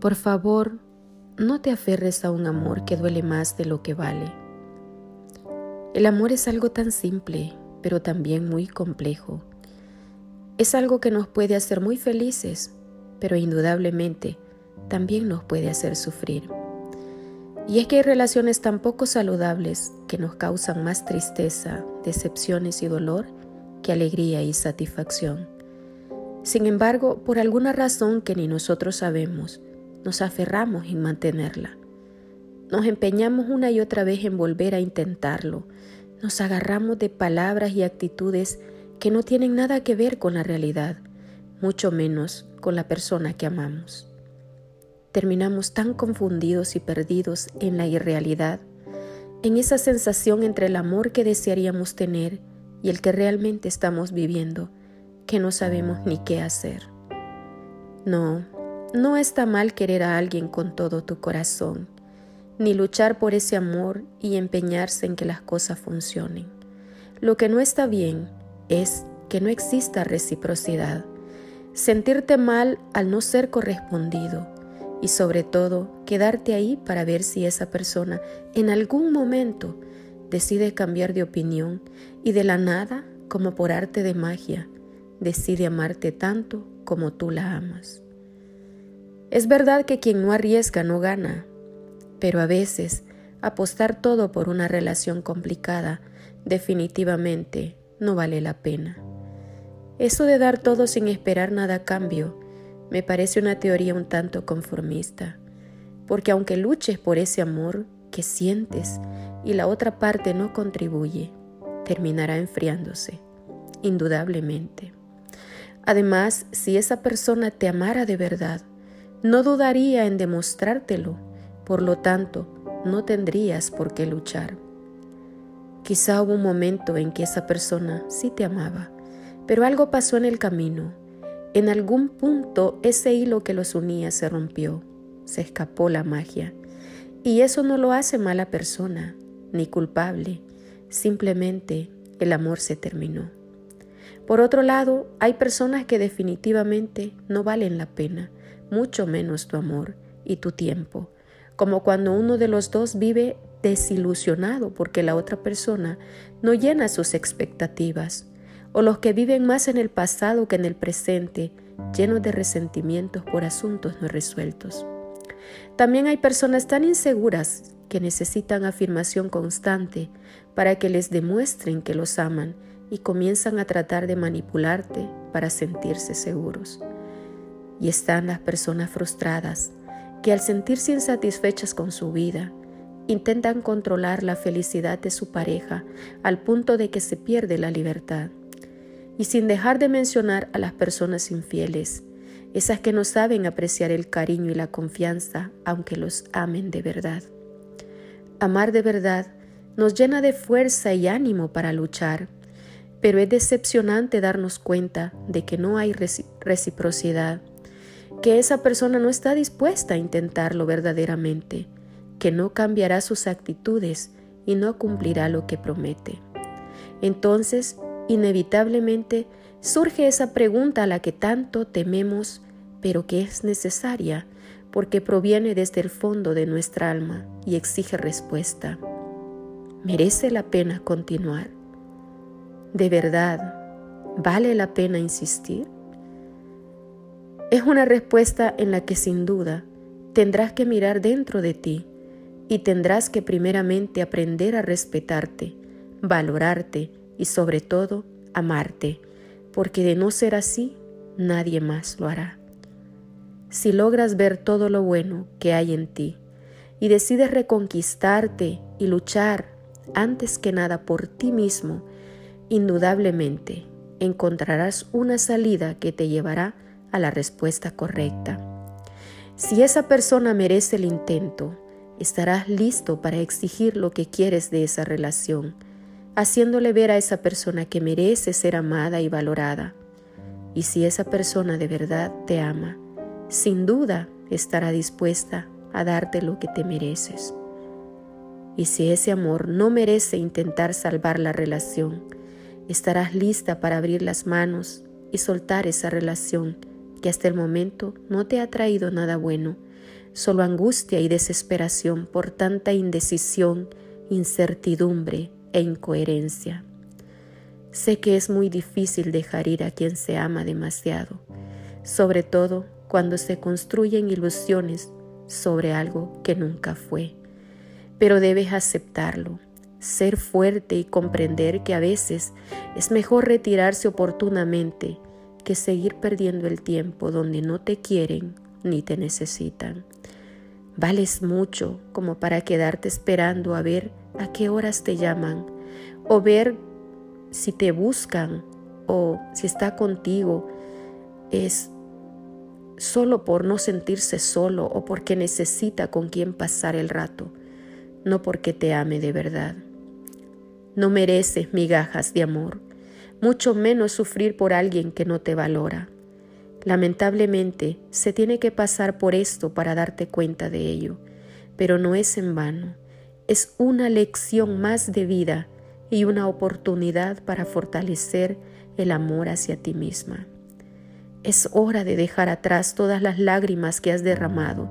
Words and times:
Por 0.00 0.14
favor, 0.14 0.78
no 1.38 1.60
te 1.60 1.72
aferres 1.72 2.24
a 2.24 2.30
un 2.30 2.46
amor 2.46 2.84
que 2.84 2.96
duele 2.96 3.24
más 3.24 3.56
de 3.56 3.64
lo 3.64 3.82
que 3.82 3.94
vale. 3.94 4.32
El 5.92 6.06
amor 6.06 6.30
es 6.30 6.46
algo 6.46 6.70
tan 6.70 6.92
simple, 6.92 7.52
pero 7.82 8.00
también 8.00 8.48
muy 8.48 8.68
complejo. 8.68 9.42
Es 10.56 10.76
algo 10.76 11.00
que 11.00 11.10
nos 11.10 11.26
puede 11.26 11.56
hacer 11.56 11.80
muy 11.80 11.96
felices, 11.96 12.72
pero 13.18 13.34
indudablemente 13.34 14.38
también 14.88 15.26
nos 15.26 15.42
puede 15.42 15.68
hacer 15.68 15.96
sufrir. 15.96 16.48
Y 17.66 17.80
es 17.80 17.88
que 17.88 17.96
hay 17.96 18.02
relaciones 18.02 18.60
tan 18.60 18.78
poco 18.78 19.04
saludables 19.04 19.92
que 20.06 20.16
nos 20.16 20.36
causan 20.36 20.84
más 20.84 21.04
tristeza, 21.06 21.84
decepciones 22.04 22.84
y 22.84 22.88
dolor 22.88 23.26
que 23.82 23.90
alegría 23.90 24.42
y 24.42 24.52
satisfacción. 24.52 25.48
Sin 26.44 26.66
embargo, 26.66 27.24
por 27.24 27.40
alguna 27.40 27.72
razón 27.72 28.22
que 28.22 28.36
ni 28.36 28.46
nosotros 28.46 28.96
sabemos, 28.96 29.60
nos 30.04 30.22
aferramos 30.22 30.86
en 30.86 31.02
mantenerla. 31.02 31.76
Nos 32.70 32.86
empeñamos 32.86 33.48
una 33.48 33.70
y 33.70 33.80
otra 33.80 34.04
vez 34.04 34.24
en 34.24 34.36
volver 34.36 34.74
a 34.74 34.80
intentarlo. 34.80 35.66
Nos 36.22 36.40
agarramos 36.40 36.98
de 36.98 37.08
palabras 37.08 37.72
y 37.72 37.82
actitudes 37.82 38.60
que 38.98 39.10
no 39.10 39.22
tienen 39.22 39.54
nada 39.54 39.82
que 39.82 39.94
ver 39.94 40.18
con 40.18 40.34
la 40.34 40.42
realidad, 40.42 40.98
mucho 41.60 41.90
menos 41.90 42.46
con 42.60 42.74
la 42.74 42.88
persona 42.88 43.32
que 43.32 43.46
amamos. 43.46 44.08
Terminamos 45.12 45.72
tan 45.72 45.94
confundidos 45.94 46.76
y 46.76 46.80
perdidos 46.80 47.48
en 47.60 47.76
la 47.76 47.86
irrealidad, 47.86 48.60
en 49.42 49.56
esa 49.56 49.78
sensación 49.78 50.42
entre 50.42 50.66
el 50.66 50.76
amor 50.76 51.12
que 51.12 51.24
desearíamos 51.24 51.94
tener 51.94 52.40
y 52.82 52.90
el 52.90 53.00
que 53.00 53.12
realmente 53.12 53.68
estamos 53.68 54.12
viviendo, 54.12 54.68
que 55.26 55.38
no 55.38 55.50
sabemos 55.52 56.00
ni 56.04 56.18
qué 56.18 56.40
hacer. 56.40 56.82
No, 58.04 58.44
no 58.94 59.18
está 59.18 59.44
mal 59.44 59.74
querer 59.74 60.02
a 60.02 60.16
alguien 60.16 60.48
con 60.48 60.74
todo 60.74 61.04
tu 61.04 61.20
corazón, 61.20 61.88
ni 62.58 62.72
luchar 62.72 63.18
por 63.18 63.34
ese 63.34 63.56
amor 63.56 64.02
y 64.20 64.36
empeñarse 64.36 65.04
en 65.04 65.14
que 65.14 65.26
las 65.26 65.42
cosas 65.42 65.78
funcionen. 65.78 66.46
Lo 67.20 67.36
que 67.36 67.48
no 67.48 67.60
está 67.60 67.86
bien 67.86 68.28
es 68.68 69.04
que 69.28 69.40
no 69.40 69.48
exista 69.48 70.04
reciprocidad, 70.04 71.04
sentirte 71.74 72.38
mal 72.38 72.78
al 72.94 73.10
no 73.10 73.20
ser 73.20 73.50
correspondido 73.50 74.46
y 75.02 75.08
sobre 75.08 75.44
todo 75.44 75.88
quedarte 76.06 76.54
ahí 76.54 76.76
para 76.76 77.04
ver 77.04 77.22
si 77.22 77.44
esa 77.44 77.70
persona 77.70 78.20
en 78.54 78.70
algún 78.70 79.12
momento 79.12 79.78
decide 80.30 80.72
cambiar 80.72 81.12
de 81.12 81.22
opinión 81.22 81.82
y 82.24 82.32
de 82.32 82.44
la 82.44 82.56
nada, 82.56 83.04
como 83.28 83.54
por 83.54 83.70
arte 83.70 84.02
de 84.02 84.14
magia, 84.14 84.66
decide 85.20 85.66
amarte 85.66 86.10
tanto 86.10 86.66
como 86.84 87.12
tú 87.12 87.30
la 87.30 87.54
amas. 87.54 88.02
Es 89.30 89.46
verdad 89.46 89.84
que 89.84 90.00
quien 90.00 90.22
no 90.22 90.32
arriesga 90.32 90.82
no 90.84 91.00
gana, 91.00 91.44
pero 92.18 92.40
a 92.40 92.46
veces 92.46 93.04
apostar 93.42 94.00
todo 94.00 94.32
por 94.32 94.48
una 94.48 94.68
relación 94.68 95.22
complicada 95.22 96.00
definitivamente 96.44 97.76
no 98.00 98.14
vale 98.14 98.40
la 98.40 98.54
pena. 98.54 98.98
Eso 99.98 100.24
de 100.24 100.38
dar 100.38 100.58
todo 100.58 100.86
sin 100.86 101.08
esperar 101.08 101.52
nada 101.52 101.74
a 101.74 101.84
cambio 101.84 102.38
me 102.90 103.02
parece 103.02 103.38
una 103.40 103.60
teoría 103.60 103.94
un 103.94 104.06
tanto 104.06 104.46
conformista, 104.46 105.36
porque 106.06 106.30
aunque 106.30 106.56
luches 106.56 106.98
por 106.98 107.18
ese 107.18 107.42
amor 107.42 107.84
que 108.10 108.22
sientes 108.22 108.98
y 109.44 109.52
la 109.52 109.66
otra 109.66 109.98
parte 109.98 110.32
no 110.32 110.54
contribuye, 110.54 111.30
terminará 111.84 112.38
enfriándose, 112.38 113.20
indudablemente. 113.82 114.92
Además, 115.84 116.46
si 116.50 116.76
esa 116.76 117.02
persona 117.02 117.50
te 117.50 117.68
amara 117.68 118.06
de 118.06 118.16
verdad, 118.16 118.62
no 119.22 119.42
dudaría 119.42 120.06
en 120.06 120.16
demostrártelo, 120.16 121.16
por 121.64 121.82
lo 121.82 121.98
tanto, 121.98 122.46
no 122.84 123.04
tendrías 123.04 123.70
por 123.70 123.92
qué 123.92 124.06
luchar. 124.06 124.56
Quizá 125.82 126.22
hubo 126.22 126.34
un 126.34 126.42
momento 126.42 126.96
en 126.96 127.12
que 127.12 127.24
esa 127.24 127.46
persona 127.46 128.04
sí 128.08 128.30
te 128.30 128.44
amaba, 128.44 128.90
pero 129.46 129.64
algo 129.64 129.90
pasó 129.90 130.16
en 130.16 130.24
el 130.24 130.38
camino. 130.38 130.92
En 131.54 131.68
algún 131.68 132.10
punto 132.10 132.78
ese 132.82 133.14
hilo 133.14 133.42
que 133.42 133.54
los 133.54 133.74
unía 133.74 134.10
se 134.10 134.28
rompió, 134.28 134.82
se 135.24 135.40
escapó 135.40 135.88
la 135.88 136.04
magia. 136.04 136.52
Y 137.24 137.40
eso 137.40 137.62
no 137.62 137.76
lo 137.76 137.92
hace 137.92 138.18
mala 138.18 138.50
persona, 138.50 139.16
ni 139.52 139.66
culpable, 139.66 140.40
simplemente 140.88 141.90
el 142.20 142.32
amor 142.32 142.60
se 142.60 142.76
terminó. 142.76 143.30
Por 144.26 144.40
otro 144.40 144.62
lado, 144.62 145.08
hay 145.20 145.34
personas 145.34 145.86
que 145.86 145.98
definitivamente 145.98 147.12
no 147.28 147.44
valen 147.44 147.78
la 147.78 147.86
pena, 147.86 148.30
mucho 148.70 149.06
menos 149.06 149.48
tu 149.48 149.56
amor 149.56 149.94
y 150.24 150.36
tu 150.36 150.52
tiempo, 150.52 151.10
como 151.56 151.82
cuando 151.82 152.12
uno 152.12 152.38
de 152.38 152.48
los 152.48 152.70
dos 152.70 152.98
vive 152.98 153.36
desilusionado 153.62 154.72
porque 154.72 155.02
la 155.02 155.16
otra 155.16 155.42
persona 155.42 155.98
no 156.42 156.54
llena 156.54 156.88
sus 156.88 157.14
expectativas, 157.14 158.26
o 158.72 158.82
los 158.82 158.98
que 158.98 159.12
viven 159.12 159.46
más 159.46 159.68
en 159.68 159.76
el 159.76 159.88
pasado 159.88 160.46
que 160.46 160.56
en 160.56 160.64
el 160.64 160.74
presente, 160.74 161.52
llenos 161.96 162.22
de 162.22 162.32
resentimientos 162.32 163.22
por 163.24 163.44
asuntos 163.44 163.94
no 164.00 164.08
resueltos. 164.08 164.86
También 165.76 166.06
hay 166.06 166.18
personas 166.18 166.66
tan 166.66 166.84
inseguras 166.84 167.74
que 167.88 168.00
necesitan 168.00 168.64
afirmación 168.64 169.28
constante 169.28 170.10
para 170.54 170.76
que 170.76 170.88
les 170.88 171.10
demuestren 171.10 171.82
que 171.82 171.94
los 171.94 172.18
aman 172.18 172.54
y 172.90 172.98
comienzan 172.98 173.58
a 173.58 173.64
tratar 173.64 174.06
de 174.06 174.16
manipularte 174.16 175.08
para 175.32 175.50
sentirse 175.50 176.14
seguros. 176.14 176.80
Y 177.80 177.88
están 177.88 178.26
las 178.26 178.38
personas 178.38 178.90
frustradas 178.90 179.70
que 180.22 180.32
al 180.32 180.40
sentirse 180.40 180.92
insatisfechas 180.92 181.74
con 181.74 181.92
su 181.92 182.12
vida, 182.12 182.52
intentan 183.06 183.62
controlar 183.62 184.22
la 184.22 184.36
felicidad 184.36 184.98
de 184.98 185.10
su 185.10 185.32
pareja 185.32 185.84
al 186.22 186.38
punto 186.38 186.76
de 186.76 186.90
que 186.90 187.00
se 187.00 187.16
pierde 187.16 187.58
la 187.58 187.70
libertad. 187.70 188.30
Y 189.16 189.24
sin 189.24 189.48
dejar 189.48 189.78
de 189.78 189.88
mencionar 189.88 190.48
a 190.52 190.58
las 190.58 190.72
personas 190.72 191.30
infieles, 191.30 192.02
esas 192.54 192.80
que 192.80 192.92
no 192.92 193.04
saben 193.04 193.46
apreciar 193.46 193.90
el 193.90 194.08
cariño 194.08 194.50
y 194.50 194.54
la 194.54 194.68
confianza 194.68 195.50
aunque 195.64 195.96
los 195.96 196.24
amen 196.32 196.70
de 196.70 196.82
verdad. 196.82 197.22
Amar 198.40 198.72
de 198.72 198.82
verdad 198.82 199.26
nos 199.76 199.94
llena 199.94 200.20
de 200.20 200.32
fuerza 200.32 200.92
y 200.94 201.08
ánimo 201.08 201.52
para 201.52 201.72
luchar, 201.72 202.28
pero 203.00 203.18
es 203.18 203.28
decepcionante 203.28 204.20
darnos 204.20 204.58
cuenta 204.58 205.12
de 205.28 205.44
que 205.44 205.56
no 205.58 205.78
hay 205.78 205.92
reciprocidad 205.92 207.40
que 208.22 208.38
esa 208.38 208.62
persona 208.62 208.98
no 208.98 209.08
está 209.08 209.34
dispuesta 209.34 209.94
a 209.94 209.98
intentarlo 209.98 210.66
verdaderamente, 210.66 211.66
que 212.18 212.32
no 212.32 212.52
cambiará 212.52 213.00
sus 213.00 213.26
actitudes 213.26 214.12
y 214.44 214.54
no 214.54 214.78
cumplirá 214.78 215.28
lo 215.28 215.46
que 215.46 215.58
promete. 215.58 216.18
Entonces, 217.00 217.76
inevitablemente, 218.08 219.26
surge 219.60 220.08
esa 220.08 220.32
pregunta 220.32 220.82
a 220.82 220.86
la 220.86 221.00
que 221.00 221.12
tanto 221.12 221.66
tememos, 221.66 222.42
pero 222.80 223.06
que 223.06 223.20
es 223.20 223.44
necesaria 223.44 224.26
porque 224.70 225.00
proviene 225.00 225.54
desde 225.54 225.80
el 225.80 225.90
fondo 225.90 226.34
de 226.34 226.46
nuestra 226.46 226.90
alma 226.90 227.24
y 227.46 227.56
exige 227.56 227.96
respuesta. 227.96 228.78
¿Merece 229.84 230.30
la 230.30 230.42
pena 230.44 230.80
continuar? 230.80 231.48
¿De 232.74 232.88
verdad 232.88 233.54
vale 234.18 234.54
la 234.54 234.74
pena 234.74 234.98
insistir? 234.98 235.66
Es 237.50 237.62
una 237.62 237.86
respuesta 237.86 238.54
en 238.58 238.70
la 238.70 238.82
que 238.82 238.94
sin 238.94 239.24
duda 239.24 239.64
tendrás 240.12 240.52
que 240.52 240.66
mirar 240.66 241.00
dentro 241.00 241.40
de 241.40 241.54
ti 241.54 241.86
y 242.46 242.58
tendrás 242.58 243.08
que 243.08 243.22
primeramente 243.22 244.02
aprender 244.02 244.54
a 244.54 244.60
respetarte, 244.60 245.54
valorarte 246.02 246.90
y 247.16 247.24
sobre 247.24 247.62
todo 247.62 248.04
amarte, 248.34 249.00
porque 249.50 249.82
de 249.82 249.96
no 249.96 250.10
ser 250.10 250.34
así, 250.34 250.76
nadie 251.16 251.62
más 251.62 251.98
lo 251.98 252.08
hará. 252.08 252.38
Si 253.48 253.72
logras 253.72 254.18
ver 254.18 254.36
todo 254.36 254.68
lo 254.68 254.82
bueno 254.82 255.26
que 255.38 255.54
hay 255.54 255.72
en 255.72 255.86
ti 255.86 256.18
y 256.80 256.88
decides 256.88 257.30
reconquistarte 257.30 258.60
y 258.78 258.88
luchar 258.88 259.46
antes 259.94 260.38
que 260.38 260.52
nada 260.52 260.82
por 260.82 261.06
ti 261.06 261.32
mismo, 261.32 261.82
indudablemente 262.50 263.64
encontrarás 264.00 264.86
una 264.92 265.16
salida 265.16 265.76
que 265.76 265.92
te 265.92 266.08
llevará 266.08 266.54
a 266.92 266.98
la 266.98 267.10
respuesta 267.10 267.70
correcta. 267.70 268.38
Si 269.36 269.62
esa 269.62 269.86
persona 269.86 270.34
merece 270.34 270.76
el 270.76 270.84
intento, 270.84 271.56
estarás 271.98 272.48
listo 272.48 273.00
para 273.00 273.18
exigir 273.18 273.76
lo 273.76 273.92
que 273.92 274.06
quieres 274.06 274.50
de 274.50 274.64
esa 274.64 274.84
relación, 274.84 275.54
haciéndole 276.16 276.72
ver 276.72 276.90
a 276.90 276.96
esa 276.96 277.18
persona 277.18 277.64
que 277.64 277.80
merece 277.80 278.32
ser 278.32 278.56
amada 278.56 279.00
y 279.00 279.08
valorada. 279.08 279.74
Y 280.54 280.62
si 280.62 280.84
esa 280.84 281.04
persona 281.04 281.56
de 281.56 281.68
verdad 281.68 282.12
te 282.26 282.40
ama, 282.40 282.76
sin 283.28 283.66
duda 283.66 284.08
estará 284.30 284.70
dispuesta 284.70 285.46
a 285.72 285.84
darte 285.84 286.20
lo 286.22 286.38
que 286.38 286.48
te 286.48 286.64
mereces. 286.64 287.34
Y 288.56 288.64
si 288.64 288.90
ese 288.90 289.12
amor 289.12 289.46
no 289.46 289.70
merece 289.70 290.16
intentar 290.16 290.74
salvar 290.74 291.20
la 291.20 291.32
relación, 291.32 292.02
estarás 292.68 293.14
lista 293.14 293.60
para 293.60 293.76
abrir 293.76 294.02
las 294.02 294.26
manos 294.26 294.82
y 295.12 295.18
soltar 295.18 295.68
esa 295.68 295.90
relación 295.90 296.56
que 296.98 297.08
hasta 297.08 297.28
el 297.28 297.34
momento 297.34 297.94
no 298.08 298.26
te 298.26 298.40
ha 298.40 298.48
traído 298.48 298.90
nada 298.90 299.16
bueno, 299.16 299.56
solo 300.12 300.42
angustia 300.42 301.00
y 301.00 301.08
desesperación 301.08 302.06
por 302.06 302.30
tanta 302.30 302.72
indecisión, 302.72 303.68
incertidumbre 304.10 305.30
e 305.52 305.60
incoherencia. 305.60 306.64
Sé 307.70 308.00
que 308.00 308.16
es 308.16 308.30
muy 308.30 308.48
difícil 308.48 309.12
dejar 309.12 309.46
ir 309.46 309.62
a 309.62 309.70
quien 309.70 309.96
se 309.96 310.16
ama 310.16 310.44
demasiado, 310.44 311.20
sobre 311.82 312.22
todo 312.22 312.64
cuando 312.88 313.18
se 313.18 313.38
construyen 313.38 314.10
ilusiones 314.10 314.90
sobre 315.26 315.72
algo 315.72 316.20
que 316.22 316.34
nunca 316.34 316.74
fue. 316.74 317.14
Pero 317.98 318.20
debes 318.20 318.52
aceptarlo, 318.52 319.38
ser 319.78 320.16
fuerte 320.16 320.76
y 320.76 320.84
comprender 320.84 321.62
que 321.62 321.74
a 321.74 321.80
veces 321.80 322.32
es 322.74 322.90
mejor 322.90 323.28
retirarse 323.28 323.88
oportunamente 323.88 324.98
que 325.48 325.54
seguir 325.54 325.94
perdiendo 325.94 326.46
el 326.46 326.60
tiempo 326.60 327.10
donde 327.10 327.40
no 327.40 327.58
te 327.58 327.78
quieren 327.78 328.34
ni 328.64 328.82
te 328.82 328.98
necesitan. 328.98 329.82
Vales 330.76 331.22
mucho 331.22 331.80
como 331.92 332.16
para 332.16 332.42
quedarte 332.42 332.86
esperando 332.86 333.54
a 333.54 333.62
ver 333.62 333.90
a 334.18 334.30
qué 334.30 334.50
horas 334.50 334.84
te 334.84 334.98
llaman 334.98 335.46
o 336.06 336.20
ver 336.20 336.54
si 337.30 337.52
te 337.52 337.72
buscan 337.72 338.44
o 338.86 339.18
si 339.32 339.46
está 339.46 339.74
contigo. 339.74 340.46
Es 341.30 341.70
solo 342.76 343.24
por 343.24 343.46
no 343.46 343.56
sentirse 343.56 344.18
solo 344.18 344.66
o 344.66 344.84
porque 344.84 345.16
necesita 345.16 345.90
con 345.90 346.10
quien 346.10 346.34
pasar 346.34 346.76
el 346.76 346.90
rato, 346.90 347.32
no 348.04 348.20
porque 348.20 348.52
te 348.52 348.74
ame 348.74 349.00
de 349.00 349.12
verdad. 349.12 349.56
No 350.76 350.90
mereces 350.90 351.54
migajas 351.54 352.12
de 352.12 352.22
amor, 352.22 352.60
mucho 353.20 353.54
menos 353.54 353.92
sufrir 353.92 354.36
por 354.36 354.52
alguien 354.52 354.92
que 354.92 355.04
no 355.04 355.20
te 355.20 355.34
valora. 355.34 355.88
Lamentablemente, 356.64 357.78
se 357.90 358.12
tiene 358.12 358.38
que 358.38 358.50
pasar 358.50 358.98
por 358.98 359.14
esto 359.14 359.54
para 359.54 359.74
darte 359.74 360.08
cuenta 360.08 360.50
de 360.50 360.60
ello, 360.60 360.98
pero 361.56 361.78
no 361.78 361.94
es 361.94 362.18
en 362.18 362.34
vano, 362.34 362.74
es 363.26 363.54
una 363.58 363.88
lección 363.88 364.60
más 364.60 364.92
de 364.92 365.06
vida 365.06 365.48
y 365.90 366.04
una 366.04 366.28
oportunidad 366.28 367.22
para 367.22 367.44
fortalecer 367.44 368.38
el 368.76 368.90
amor 368.90 369.28
hacia 369.28 369.56
ti 369.56 369.74
misma. 369.74 370.26
Es 371.24 371.48
hora 371.52 371.84
de 371.84 371.96
dejar 371.96 372.28
atrás 372.28 372.74
todas 372.74 373.02
las 373.02 373.18
lágrimas 373.18 373.80
que 373.80 373.92
has 373.92 374.02
derramado, 374.02 374.68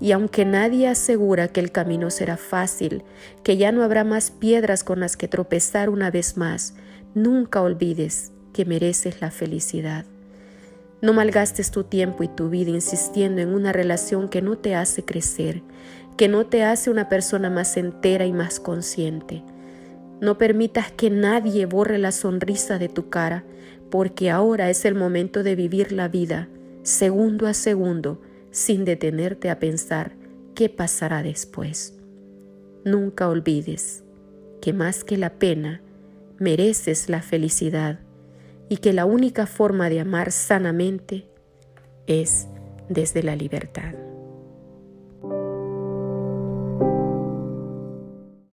y 0.00 0.12
aunque 0.12 0.44
nadie 0.44 0.86
asegura 0.86 1.48
que 1.48 1.60
el 1.60 1.72
camino 1.72 2.10
será 2.10 2.36
fácil, 2.36 3.02
que 3.42 3.56
ya 3.56 3.72
no 3.72 3.82
habrá 3.82 4.04
más 4.04 4.30
piedras 4.30 4.84
con 4.84 5.00
las 5.00 5.16
que 5.16 5.28
tropezar 5.28 5.90
una 5.90 6.10
vez 6.10 6.36
más, 6.36 6.74
nunca 7.14 7.62
olvides 7.62 8.32
que 8.52 8.64
mereces 8.64 9.20
la 9.20 9.30
felicidad. 9.30 10.04
No 11.00 11.12
malgastes 11.12 11.70
tu 11.70 11.84
tiempo 11.84 12.24
y 12.24 12.28
tu 12.28 12.48
vida 12.48 12.70
insistiendo 12.70 13.40
en 13.40 13.50
una 13.50 13.72
relación 13.72 14.28
que 14.28 14.42
no 14.42 14.58
te 14.58 14.74
hace 14.74 15.04
crecer, 15.04 15.62
que 16.16 16.28
no 16.28 16.46
te 16.46 16.64
hace 16.64 16.90
una 16.90 17.08
persona 17.08 17.50
más 17.50 17.76
entera 17.76 18.26
y 18.26 18.32
más 18.32 18.58
consciente. 18.58 19.44
No 20.20 20.38
permitas 20.38 20.90
que 20.90 21.10
nadie 21.10 21.66
borre 21.66 21.98
la 21.98 22.10
sonrisa 22.10 22.78
de 22.78 22.88
tu 22.88 23.08
cara, 23.08 23.44
porque 23.90 24.30
ahora 24.30 24.68
es 24.70 24.84
el 24.84 24.96
momento 24.96 25.42
de 25.42 25.54
vivir 25.54 25.92
la 25.92 26.08
vida 26.08 26.48
segundo 26.82 27.46
a 27.46 27.54
segundo 27.54 28.20
sin 28.50 28.84
detenerte 28.84 29.50
a 29.50 29.60
pensar 29.60 30.16
qué 30.54 30.68
pasará 30.68 31.22
después. 31.22 31.96
Nunca 32.84 33.28
olvides 33.28 34.02
que 34.60 34.72
más 34.72 35.04
que 35.04 35.16
la 35.16 35.34
pena, 35.34 35.82
mereces 36.38 37.08
la 37.08 37.22
felicidad 37.22 38.00
y 38.68 38.78
que 38.78 38.92
la 38.92 39.04
única 39.04 39.46
forma 39.46 39.88
de 39.88 40.00
amar 40.00 40.32
sanamente 40.32 41.28
es 42.06 42.48
desde 42.88 43.22
la 43.22 43.36
libertad. 43.36 44.07